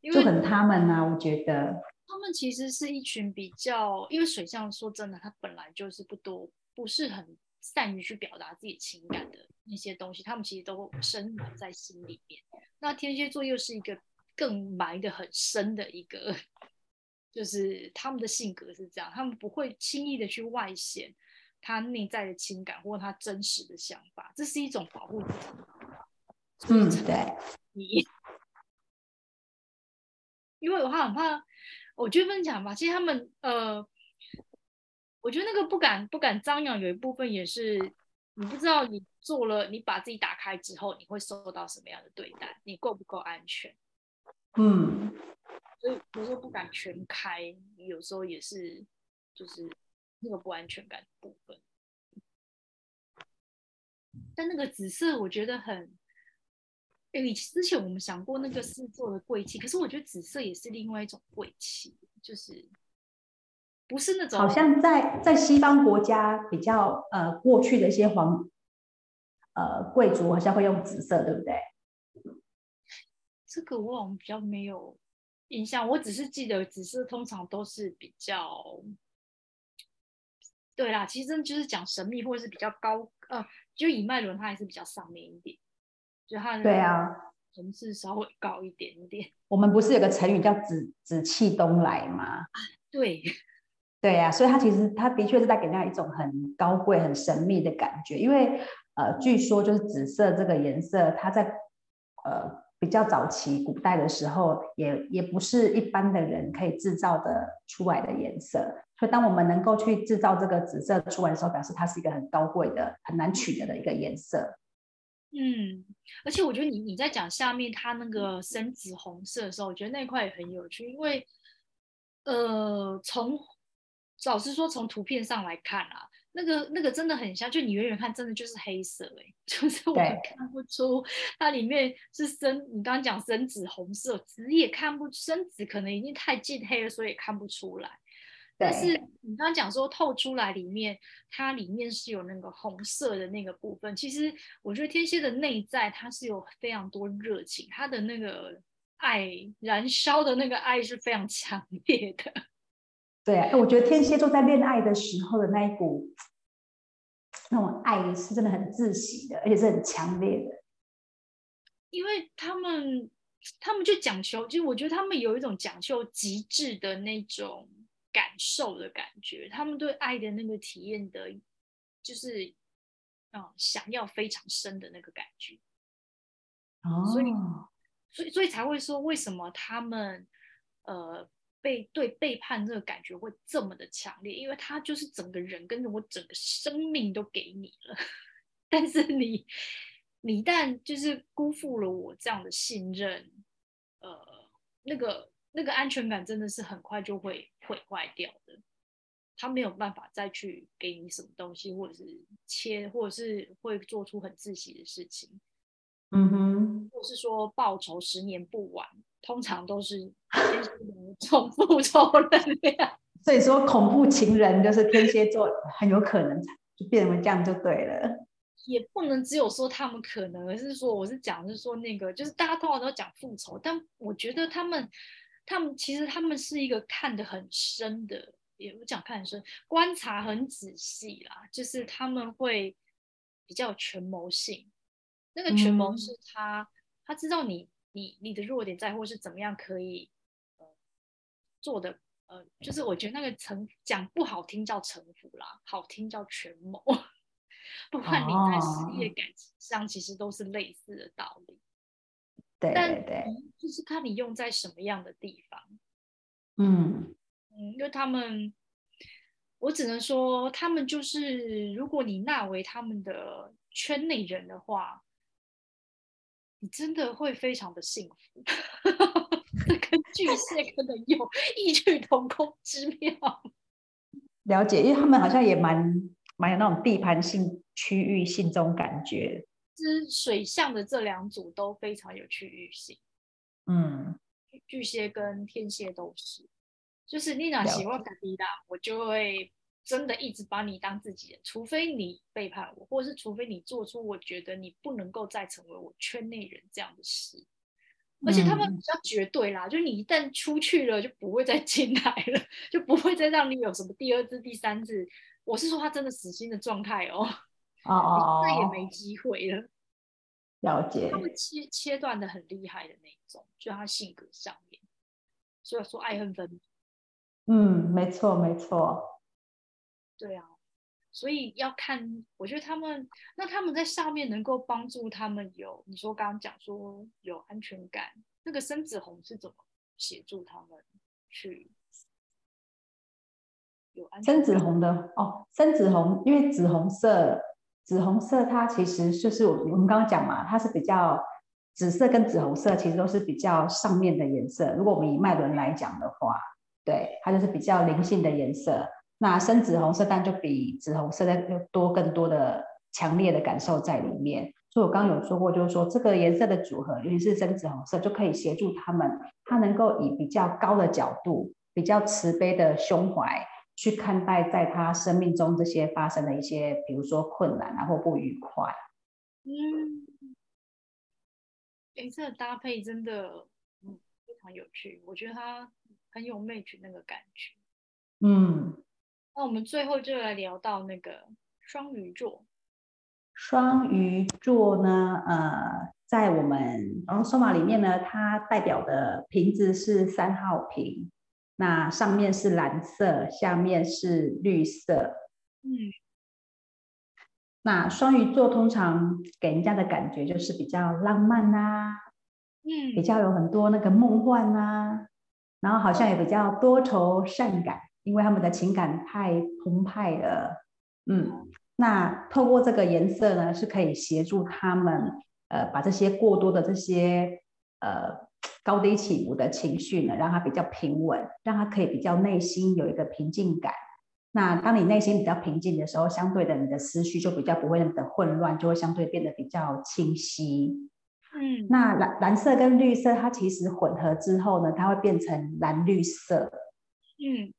[0.02, 12.42] 就很他们啊，我觉得他们其实是一群比较，因为水象说真的，他本来就是不多，不是很善于去表达自己情感的那些东西，他们其实都深埋在心里面。
[12.80, 13.98] 那天蝎座又是一个
[14.36, 16.36] 更埋的很深的一个，
[17.32, 21.13] 就是他们的性格是这样，他们不会轻易的去外显
[21.62, 26.08] 他内在的情感或他真实的想法，这是一种保护自己的方法。
[26.69, 27.34] 嗯，对，
[27.74, 28.06] 你。
[30.60, 31.46] 因为我怕很怕，
[31.93, 32.74] 我觉得分享吧。
[32.74, 33.86] 其实他们呃，
[35.19, 37.78] 我觉得那个不敢不敢张扬，有一部分也是
[38.36, 43.76] 你不知道你做了，你把自己打开之后，你会受到什么样的对待，你够不够安全？
[44.58, 45.13] 嗯，
[45.80, 48.86] 所以有时候不敢全开，有时候也是
[49.34, 49.68] 就是
[50.20, 51.58] 那个不安全感的部分。
[54.36, 55.92] 但那个紫色，我觉得很。
[57.13, 62.68] 哎，你之前我们想过那个是做的贵气，可是我觉得紫色也是另外一种贵气，就是
[63.88, 68.50] 不是那种好像在在西方国家比较呃过去的一些皇
[69.54, 71.54] 呃贵族好像会用紫色，对不对？
[73.54, 74.98] 这个我好像比较没有
[75.50, 78.82] 印象，我只是记得紫色通常都是比较
[80.76, 85.56] 对啦，其实就是讲神秘或者是比较高呃，就以脉轮它还是比较上面一点。
[86.26, 87.16] 就它对啊，
[87.54, 89.30] 层次稍微高一点点。
[89.50, 92.46] 我们不是有个成语叫“紫紫气东来”吗？
[92.89, 93.22] 对，
[94.02, 98.18] 对呀、啊，所以它其实它的确是在给人家一种很高贵、很神秘的感觉。
[98.18, 98.60] 因为
[98.96, 101.44] 呃，据说就是紫色这个颜色，它在
[102.24, 108.60] 呃比较早期古代的时候，也也不是一般的人可以制造的出来的颜色。
[109.00, 114.60] 所以当我们能够去制造这个紫色出来的时候，表示它是一个很高贵的、很难取得的一个颜色。
[115.32, 115.86] 嗯，
[116.26, 121.26] 而且我觉得你你在讲下面它那个深紫红色的时候，我觉得那块也很有趣，因为
[122.26, 123.39] 呃，从
[124.26, 131.04] 老实说，从图片上来看啊，那个那个真的很像，就你远远看，真的就是黑色哎、欸， 就是我看不出
[131.38, 137.89] 它里面是深，你刚刚讲深紫红色，紫也看不深紫，可能已经太近黑了，所以也看不出来。
[138.56, 140.98] 但是你刚刚讲说透出来里面，
[141.32, 143.96] 它里面是有那个红色的那个部分。
[143.96, 148.62] 其实我觉得天蝎的内在它是有非常多热情，它的那个
[148.98, 152.32] 爱燃烧的那个爱是非常强烈的。
[153.24, 156.14] 对啊，我觉得天蝎座在恋爱的时候的那一股
[157.50, 160.64] 那种爱是真的很窒息的，而且是很强烈的。
[161.90, 163.10] 因为他们
[163.60, 167.70] 他们就讲求，就是我觉得他们有一种讲究极致的那种。
[168.14, 171.32] 感受的感觉，他们对爱的那个体验的，
[172.04, 172.54] 就是，
[173.32, 175.56] 嗯，想要非常深的那个感觉。
[176.84, 177.26] 哦，所以，
[178.12, 180.28] 所以，所以才会说，为什么他们，
[180.84, 181.28] 呃，
[181.63, 187.95] 被对背叛这个感觉会这么的强烈，因为他就是整个人跟着我整个生命都给你了，
[188.69, 189.47] 但是你
[190.21, 193.32] 你一旦就是辜负了我这样的信任，
[193.99, 194.49] 呃，
[194.84, 198.60] 那个那个安全感真的是很快就会毁坏掉的。
[199.36, 202.04] 他没有办法再去给你什么东西，或者是
[202.45, 205.41] 切，或者是会做出很窒息的事情。
[206.12, 208.88] 嗯哼，或是说报仇十年不晚，
[209.24, 210.14] 通常都是
[211.20, 213.00] 重复仇能量。
[213.26, 216.40] 所以说恐怖情人就是天蝎座，很有可能
[216.76, 218.28] 就变成这样就对了。
[218.66, 224.88] 也不能只有说他们可能，而是说我是讲是说那个，就是大家通常都讲复仇，但我觉得他们，
[225.46, 228.36] 他们其实他们是一个看得很深的。
[228.58, 232.74] 也不讲看很深，观察很仔细啦，就是他们会
[233.48, 234.72] 比较有权谋性。
[235.34, 236.68] 那个权谋是他，嗯、
[237.06, 240.12] 他知道你你你的弱点在，或是怎么样可以
[240.58, 240.68] 呃
[241.62, 246.84] 做的呃，就是我觉得那个城讲不好听叫城府啦，好听叫权谋。
[247.90, 251.60] 不管你在事业感情上，其实都是类似的道理。
[252.60, 253.26] 对对对，
[253.58, 255.80] 就是看你用在什么样的地方。
[256.58, 257.16] 嗯。
[257.56, 258.54] 嗯，因为他们，
[259.60, 265.03] 我只能说，他们就是，如果你纳为他们的圈内人的话，
[266.63, 268.41] 你真的会非常的幸福。
[268.86, 273.43] 这 跟巨蟹可能有异曲同工之妙。
[274.43, 275.93] 了解，因为他们好像也蛮
[276.38, 279.45] 蛮有那种地盘性、区域性这种感觉。
[279.76, 282.97] 之水象的这两组都非常有区域性。
[283.65, 284.17] 嗯，
[284.65, 286.47] 巨蟹跟天蝎都是。
[287.06, 289.52] 就是你俩喜欢卡迪达，我就会
[289.84, 297.46] 真的一直把你当自己人，除非你背叛我，或者是除非你做出我觉得你不能够再成为我圈内人这样的事。
[298.26, 302.41] 而且他们比较绝对啦，嗯、就你一旦出去了，就不会再进来了，
[302.72, 305.06] 就不会再让你有什么第二次、第三次。
[305.43, 307.28] 我是说他真的死心的状态哦，
[307.84, 309.67] 哦，再也没机会了。
[310.62, 311.10] 了解。
[311.12, 314.82] 他们切切断的很厉害的那种，就他性格上面，
[315.62, 316.62] 所以说爱恨分明。
[317.48, 319.12] 嗯，没错，没错。
[320.24, 320.46] 对啊，
[321.12, 328.06] 所以要看，我觉得他们，那他们在上面能够帮助他们有，你说刚刚讲说有安全感，
[328.44, 329.56] 那个深紫红是怎么
[329.98, 330.80] 协助他们
[331.28, 331.70] 去
[333.92, 334.24] 有安？
[334.24, 337.42] 深紫红的哦，深紫红，因为紫红色，
[337.84, 341.22] 紫红色它其实就是我们刚刚讲嘛，它是比较
[341.74, 344.74] 紫色跟紫红色其实都是比较上面的颜色。
[344.76, 346.40] 如果我们以脉轮来讲的话。
[346.86, 348.86] 对，它就是比较灵性的颜色。
[349.24, 354.54] 那深紫红色，但就比紫红色的多更多的强烈的感受在里面。
[354.70, 359.10] 所以我刚刚有说过，就是说这个颜色的组合，尤其是深紫红色，就可以协助他们，
[359.46, 368.76] 他能够以比较高的角度、比较慈悲的胸怀去看待在他生命中这些发生的一些，比如说困难啊或不愉快。
[369.46, 370.36] 嗯，
[371.94, 373.48] 颜色搭配真的
[373.86, 375.72] 嗯非常有趣，我觉得它。
[376.16, 377.56] 很有 match 那个感觉，
[378.20, 378.78] 嗯，
[379.36, 381.12] 那我们最后就来聊到那个
[381.60, 382.43] 双鱼座。
[383.34, 391.10] 双鱼座呢，呃，在我们然后索玛里面呢，它代表的瓶子是三号瓶，
[391.56, 395.15] 那上面是蓝色，下面是绿色。
[395.63, 395.89] 嗯，
[397.63, 401.98] 那双鱼座通常给人家的感觉就是比较浪漫啊，
[402.62, 405.08] 嗯，比较有很多那个梦幻啊。
[405.60, 410.66] 然后好像也比较多愁善感，因为他们的情感太澎湃了。
[411.06, 415.12] 嗯，那透过这个颜色呢，是可以协助他们，
[415.50, 417.42] 呃，把这些过多的这些
[417.80, 418.28] 呃
[418.63, 423.74] 高低起伏的情绪呢，让它比较平稳，让它可以比较内心有一个平静感。
[424.32, 430.89] 那当你内心比较平静的时候，相对的你的思绪就比较不会那么的混乱，就会相对变得比较清晰。
[431.36, 436.52] 嗯，那蓝蓝色跟绿色，它其实混合之后呢，它会变成蓝绿色。
[437.20, 437.54] 嗯，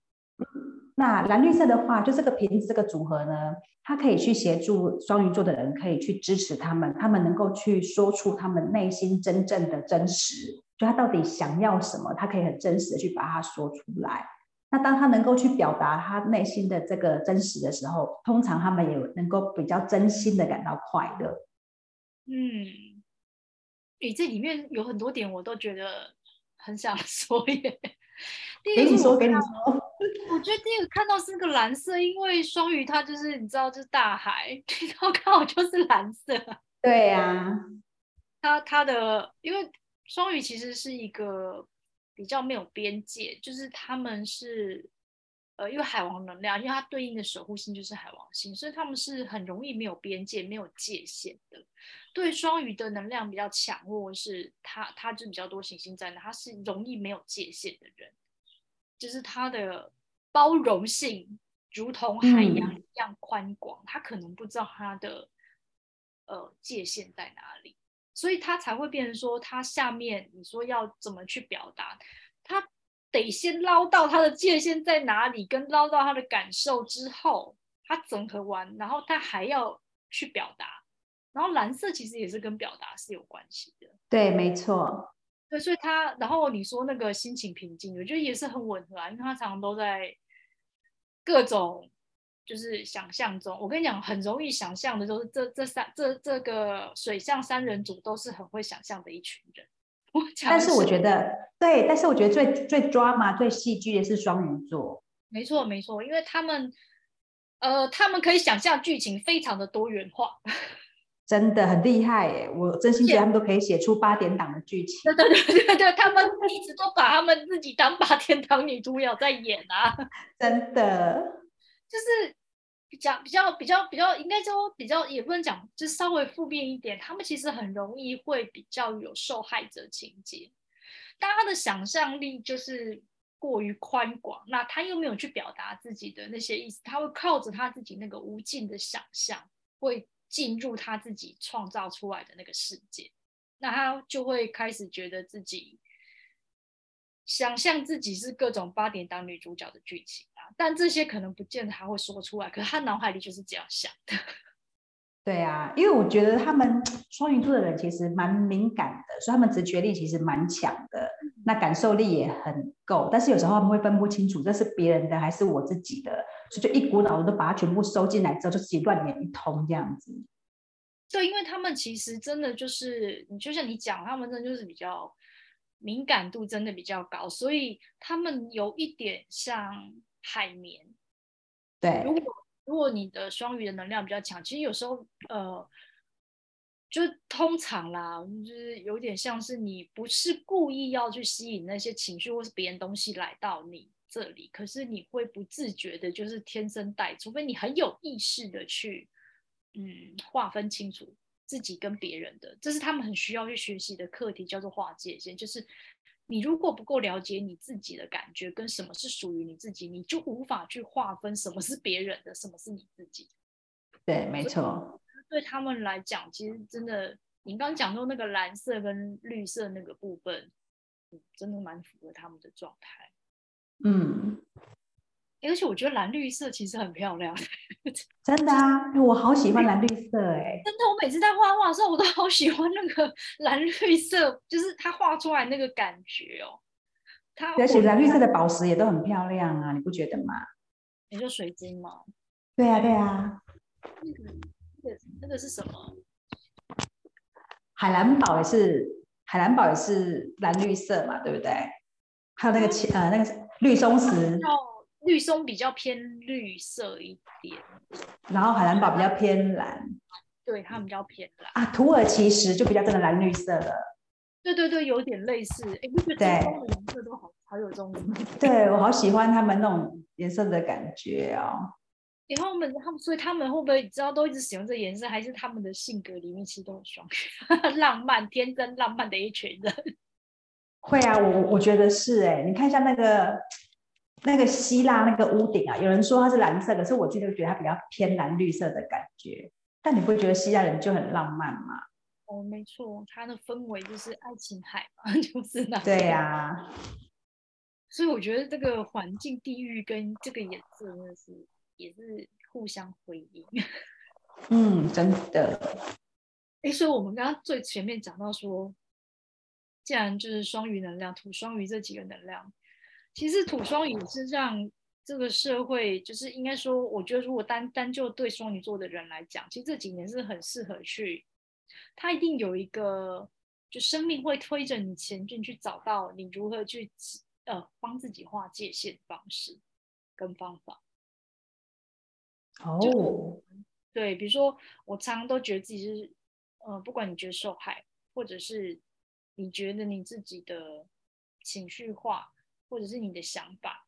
[0.97, 14.25] 那蓝绿色的话，就这个瓶子这个组合呢，它可以去协助双鱼座的人，可以去支持他们，他们能够去说出他们内心真正的真实，就他到底想要什么，他可以很真实的去把它说出来。
[14.71, 21.31] 那当他能够去表达他内心的这个真实的时候，通常他们也能够比较真心的感到快乐。
[22.27, 22.67] 嗯。
[24.01, 25.87] 你这里面有很多点，我都觉得
[26.59, 27.81] 很想 说耶。
[28.63, 29.41] 第一个，给你说，给你说。
[30.31, 36.35] 我觉得第一个看到是个蓝色，因为双鱼它就是你知道，就是大海， 然后刚好就是蓝色。
[36.83, 37.61] 对呀、啊，
[38.41, 39.71] 它它的因为
[40.05, 41.67] 双鱼其实是一个
[42.15, 44.91] 比较没有边界，就是他们是。
[45.57, 51.65] 呃，因为海王能量，因为它对应的守护星就是海王星，所以他们是很容易没有边界、没有界限的。
[52.13, 58.11] 对双鱼的能量比较强，或者是他他就比较多行星在那，他是容易没有界限的人，
[58.99, 59.93] 就是它的
[60.33, 61.39] 包容性
[61.73, 65.29] 如同海洋一样宽广，他、嗯、可能不知道他的
[66.27, 67.77] 呃界限在哪里，
[68.13, 71.99] 所以他才会变成说，他下面你说要怎么去表达
[72.43, 72.69] 他。
[73.15, 79.81] 得先捞到他的界限在哪里，跟捞到他的感受之后，他整合完，然后他还要
[80.11, 80.83] 去表达。
[81.33, 83.87] 然后蓝色其实也是跟表达是有关系的。
[84.09, 85.14] 对，没错。
[85.55, 90.13] 对，所以他，然后你说那个心情平静，我觉得也是很吻合啊，因为他常常都在
[91.23, 91.89] 各种
[92.45, 93.57] 就是想象中。
[93.61, 99.65] 我跟你讲，很容易想象的就是这这三这这个水象三人组都是很会想象的一群人。
[100.43, 105.05] 但是我觉得，对，但是我觉得最最 drama 最戏剧的是双鱼座。
[105.29, 106.73] 没错，没错，因为他们，
[107.61, 110.41] 呃，他们可以想象剧情非常的多元化，
[111.27, 112.51] 真的很厉害耶！
[112.51, 115.01] 我真心觉得他们都可以写出八点档的剧情。
[115.05, 119.97] 对 对对对对，他们一直都把他们自己当八点档女主角在演啊，
[120.39, 121.43] 真的，
[121.89, 122.35] 就是。
[122.87, 126.97] 比较比较比较比较，应该说比较也不能讲，就稍微负面一点。
[126.97, 130.53] 他们其实很容易会比较有受害者情节，
[131.19, 133.03] 但他的想象力就是
[133.37, 139.43] 过于宽广，那他又没有去表达自己的那些意思，他会靠着他自己那个无尽的想象，
[139.81, 143.13] 会进入他自己创造出来的那个世界，
[143.59, 145.79] 那他就会开始觉得自己。
[147.25, 154.17] 想象自己是各种八点档女主角的剧情啊，但这些可能不见得他会说出来，可是他脑海里就是这样想的。
[155.25, 161.09] 对啊，因为我觉得他们双鱼座的人其实蛮敏感的，所以他们直觉力其实蛮强的，
[161.47, 163.09] 那感受力也很够。
[163.11, 170.13] 但是有时候他们会分不清楚这是别人的还是我自己的，所以就一股脑的都把它全部收进来之后，就自己乱演一通这样子。
[171.11, 175.15] 对，因为他们其实真的就是，你就像你讲，他们真的就是比较。
[175.79, 180.95] 敏感度真的比较高，所以他们有一点像海绵。
[181.79, 185.69] 对，如果如果你的双鱼的能量比较强，其实有时候呃，
[186.89, 199.09] 就通常啦，就是有点像是你不是故意要去吸引那些情绪或是别人东西来到你这里，可是你会不自觉的，就是天生带，除非你很有意识的去
[199.73, 201.17] 嗯划分清楚。
[201.47, 205.37] 自己跟别人的，这是他们很需要去学习的课题，叫做划界线。
[205.37, 205.65] 就是
[206.27, 213.29] 你如果不够了解你自己的感觉跟什么是属于你自己，你就无法去划分什么是别人的，什么是你自己。
[214.07, 214.99] 对，没错。
[215.29, 220.51] 对他们来讲，其实真的，你刚刚讲到那个蓝色跟绿色那个部分，
[221.37, 223.11] 真的蛮符合他们的状态。
[223.83, 224.39] 嗯。
[225.47, 227.37] 而且我觉得蓝绿色其实很漂亮，
[228.25, 230.59] 真的啊，我好喜欢蓝绿色哎！
[230.65, 233.13] 真的，我每次在画画的时候，我都好喜欢那个
[233.45, 236.61] 蓝绿色，就是它画出来那个感觉哦。
[237.35, 240.33] 它而且蓝绿色的宝石也都很漂亮啊，你不觉得吗？
[241.11, 241.91] 你说水晶吗？
[242.57, 243.43] 对啊，对啊。
[244.01, 244.35] 那个、
[244.83, 245.95] 那个、那个是什么？
[247.75, 248.89] 海蓝宝也是，
[249.27, 251.53] 海蓝宝也是蓝绿色嘛，对不对？
[252.37, 254.39] 还有那个呃，那个绿松石。
[255.07, 257.59] 绿松比较偏绿色一点，
[258.29, 259.87] 然后海蓝宝比较偏蓝，
[260.47, 261.71] 对，它们比较偏蓝啊。
[261.73, 263.71] 土耳其石就比较真的蓝绿色了，
[264.43, 265.63] 对对对，有点类似。
[265.75, 267.93] 哎，不是，对，颜色都好好有这种。
[268.41, 271.75] 对，我好喜欢他们那种颜色的感觉哦。
[272.29, 277.07] 然后他们他们，所以他们会不会知道都一直使用这颜色，还是他们的性格里面其实都很双，
[277.77, 279.75] 浪漫、天真、浪漫的一群人。
[280.85, 283.39] 会啊，我我觉得是哎，你看一下那个。
[284.27, 289.53] 那个希腊那个屋顶啊，有人说它是蓝色，可是我自己觉得它比较偏蓝绿色的感觉。
[289.83, 291.75] 但你不会觉得希腊人就很浪漫吗？
[292.25, 295.79] 哦，没错，它的氛围就是爱琴海嘛， 就是那。
[295.81, 296.73] 对呀、啊。
[297.91, 303.45] 所以我觉得这个环境、地域跟这个颜色真的是也是互相回应。
[304.49, 305.61] 嗯，真的。
[306.63, 308.73] 哎，所以我们刚刚最前面讲到说，
[309.85, 312.53] 既然就是双鱼能量、土双鱼这几个能量。
[313.13, 314.69] 其实土双鱼是让
[315.05, 321.25] 这个社会，就是应该说，我觉得如果单单就对双鱼座的人来讲，其实这几年是很适合去，
[321.95, 323.31] 他一定有一个，
[323.71, 326.91] 就生命会推着你前进，去找到你如何去
[327.45, 329.61] 呃帮自己划界限方式
[330.17, 330.83] 跟方法。
[332.65, 333.43] 哦，oh.
[333.93, 334.57] 对，比如说
[334.87, 336.11] 我常常都觉得自己是，
[336.67, 338.81] 呃，不管你觉得受害，或者是
[339.35, 340.87] 你觉得你自己的。
[341.47, 342.33] 情绪化，
[342.71, 343.87] 或者是你的想法，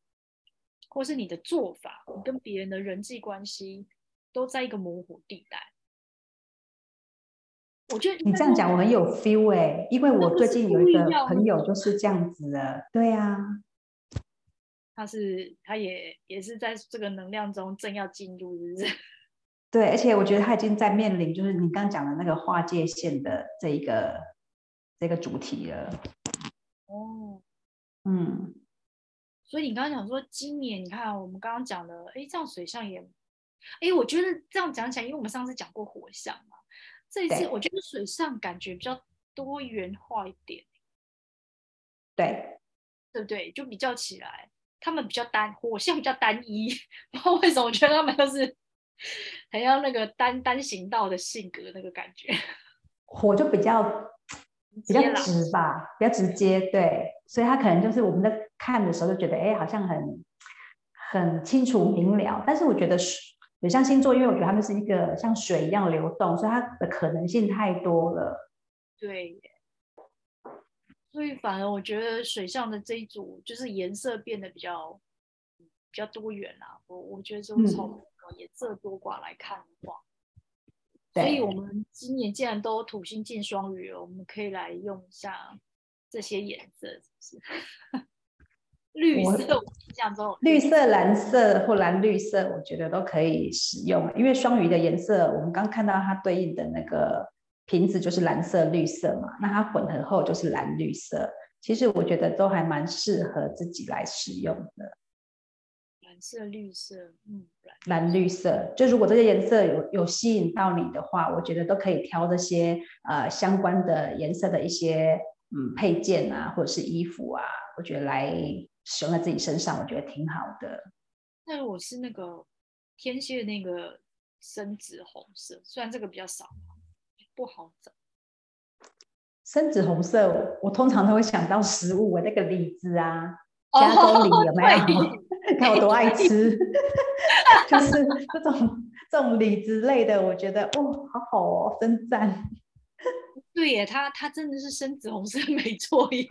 [0.91, 3.87] 或是你的做法，你跟别人的人际关系
[4.31, 5.73] 都在一个模糊地带。
[7.95, 13.39] 我觉得你这样讲我很有 feel 哎、欸，因为我最近有一个朋友就是这样子的，对啊，
[14.95, 18.97] 他是他也也是在这个能量中正要进入，是不是？
[19.73, 24.21] 对，而且我觉得他已经在面临，就是你刚刚讲的那个划界线的这一个
[24.99, 26.03] 这个主题了。
[26.87, 27.43] 哦，
[28.05, 28.55] 嗯，
[29.45, 33.01] 所以你刚刚讲说今年，你看我们刚刚讲的，哎，这样水象也，
[33.81, 36.57] 哎，我觉得这样讲起来，因为我们上次讲过火象嘛，
[37.11, 40.65] 这一次我觉得水象感觉比较多元化一点。
[42.15, 42.59] 对，
[43.13, 43.53] 对不对？
[43.53, 46.71] 就比较起来，他们比较单，火象比较单一，
[47.13, 48.57] 不知道为什么，我觉得他们都是。
[49.51, 52.33] 很像那个单单行道的性格那个感觉，
[53.05, 53.83] 火就比较
[54.87, 60.25] 比较直吧，比较直接，对，所以他可能就是我们在看的时候就觉得，哎，好像很
[61.13, 62.43] 很清楚明了。
[62.47, 68.51] 但是我觉得水象星座，因为我觉得他们是一个像水一样流动，所以它的可能性太多了。
[68.99, 69.41] 对，
[71.13, 75.01] 所以反而我觉得水象的这一组就是颜色变得比较
[75.91, 76.79] 比较多元啦。
[76.87, 77.87] 我我觉得这种超。
[77.87, 78.03] 嗯
[78.37, 80.01] 颜色多寡来看的话，
[81.23, 85.59] 所以我们今年既然都土星进双鱼了，我们可以来用一下
[86.11, 86.87] 这些颜色，
[87.21, 87.43] 是不
[87.99, 88.07] 是？
[88.93, 97.31] 绿色，我印象中绿色、蓝色或蓝绿色，我觉得都可以使用，因为双鱼的颜色，我们刚看到它对应的那个
[97.67, 104.97] 瓶子就是蓝色、绿色嘛，那它混合后就是蓝绿色，其实我觉得都还蛮适合自己来使用的。
[106.17, 106.95] 蓝色、绿色，
[107.29, 107.47] 嗯，
[107.85, 117.45] 蓝绿色，就如果这些颜色有有吸引到你的话，我觉得都可以挑这些呃相关的颜色的一些嗯配件啊，或者是衣服啊，
[117.77, 118.35] 我觉得来
[118.85, 120.85] 使用在自己身上，我觉得挺好的。
[121.45, 122.47] 那我是那个
[122.97, 124.01] 天蝎的那个
[124.41, 126.47] 深紫红色，虽然这个比较少，
[127.35, 127.93] 不好找。
[129.45, 133.37] 深紫红色，我，我通常都会想到食物，那个李子啊。
[133.81, 135.27] 加州梨有没有？
[135.61, 136.59] 看我多爱吃，
[137.71, 142.43] 就是这种这种李子类的，我觉得哦，好好哦，真赞。
[143.55, 146.27] 对耶，它它真的是深紫红色，没错耶。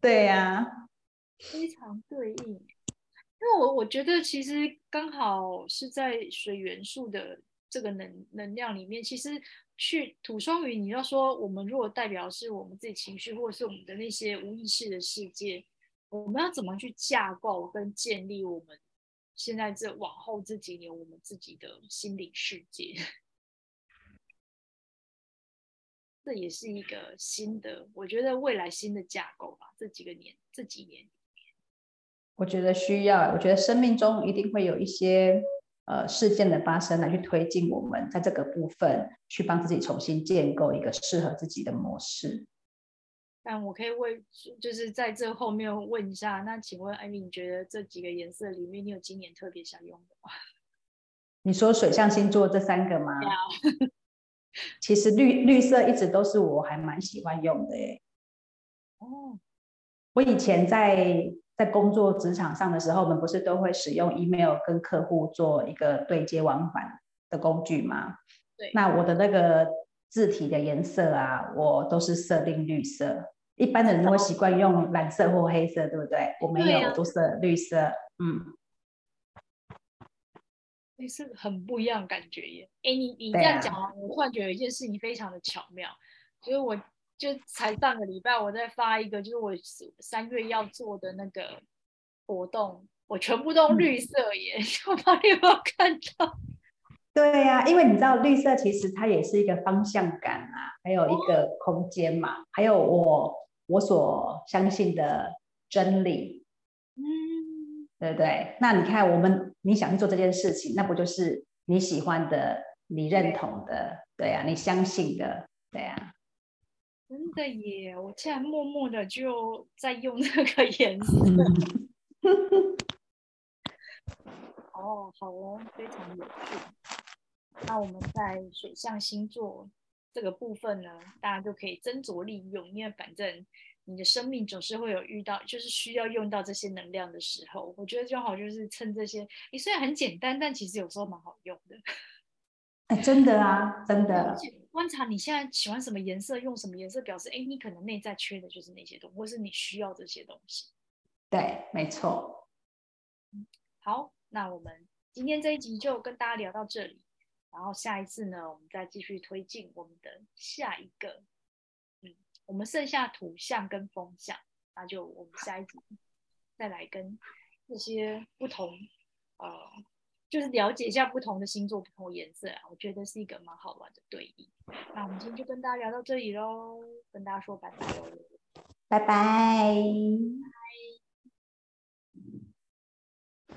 [0.00, 0.88] 对呀、啊，
[1.38, 2.46] 非常对应。
[2.48, 9.30] 因为我我觉得其实刚好是在水元素的这个能能量里面，其实
[9.76, 15.64] 去土双鱼，你要说我们如果代表是我们自己情绪，或者是我们的那些无意识的世界。
[16.08, 18.78] 我们要怎么去架构跟建立我们
[19.34, 22.94] 现在这往后这几年我们自己的心理世界？
[26.24, 29.72] 这也是一个新的，我觉得未来新的架构吧。
[29.76, 31.08] 这几个年，这几年，
[32.34, 33.32] 我觉得需要。
[33.32, 35.40] 我觉得生命中一定会有一些
[35.84, 42.46] 呃事件的发生，来去推进我们在这个部分去帮自己重新建构一个适合自己的模式。
[43.48, 44.24] 但我可以问，
[44.60, 50.30] 就是在这后面问一下，那请问艾米，你觉得这几个颜色里面，你有今年特别想用的吗？
[51.42, 53.12] 你说水象星座这三个吗？
[54.82, 58.02] 其实绿绿色一直都是我还蛮喜欢用的耶。
[58.98, 59.38] 哦，
[60.14, 66.98] 我以前在在工作职场上的时候，我们不是都会使用 email 跟客户做一个对接往返
[67.30, 68.16] 的工具吗？
[68.56, 68.72] 对。
[68.74, 69.68] 那我的那个
[70.08, 73.24] 字体的颜色啊，我都是设定绿色。
[73.56, 76.34] 一般的人都会习惯用蓝色或黑色，对不对？
[76.42, 77.90] 我没有，都是绿色。
[78.18, 78.54] 嗯，
[80.96, 82.68] 绿色很不一样感觉耶。
[82.82, 85.88] 哎，你你这样讲啊，我忽然觉得有一件事情非常的巧妙，
[86.42, 86.76] 就是我
[87.16, 89.52] 就才上个礼拜我在发一个，就是我
[90.00, 91.62] 三月要做的那个
[92.26, 96.38] 活动，我全部都绿色耶，我不知道你有没有看到？
[97.14, 103.45] 对呀、啊，因为你知道绿色其实它也是一个方向感啊，还有一个空间嘛，还有我。
[103.66, 105.34] 我所相信的
[105.68, 106.44] 真理，
[106.94, 108.56] 嗯，对不对？
[108.60, 116.12] 那你看，我们你想去做这件事情，那不就是你喜欢的、你认同的，对呀、啊，你相信的，对呀、啊。
[117.08, 117.96] 真的耶！
[117.96, 121.12] 我竟然默默的就在用那个颜色。
[124.74, 126.58] 哦，好哦，非常有趣。
[127.68, 129.70] 那我们在水象星座。
[130.16, 133.44] 这个部分呢，大家就可以斟酌利用，因为反正
[133.84, 137.74] 你的生命总是会有遇到，就是需要用到这些能量的时候。
[137.76, 139.20] 我觉得就好，就是趁这些，
[139.52, 141.76] 你、欸、虽然很简单，但其实有时候蛮好用的。
[142.88, 144.34] 哎，真的啊，真的。
[144.70, 150.72] 观察你现在喜欢什么颜色，用什么颜色表示，哎，你可能内在缺的就是那些东西，或是你需要这些东西。
[151.28, 152.48] 对，没错。
[153.80, 157.02] 好，那我们今天这一集就跟大家聊到这里，
[157.52, 161.22] 然后下一次呢，我们再继续推进我们的下一个。
[162.02, 162.14] 嗯，
[162.46, 164.36] 我们剩下土象跟风象，
[164.74, 165.78] 那就我们下一集
[166.56, 167.18] 再来跟
[167.68, 168.78] 这些不同，
[169.36, 169.48] 呃。
[170.28, 174.50] 就是了解一下不同的星座、不同的颜色啊，我觉得是一个蛮好玩的对应。
[174.92, 176.80] 那我们今天就跟大家聊到这里喽，
[177.12, 178.10] 跟大家说拜拜喽，
[178.88, 179.76] 拜拜。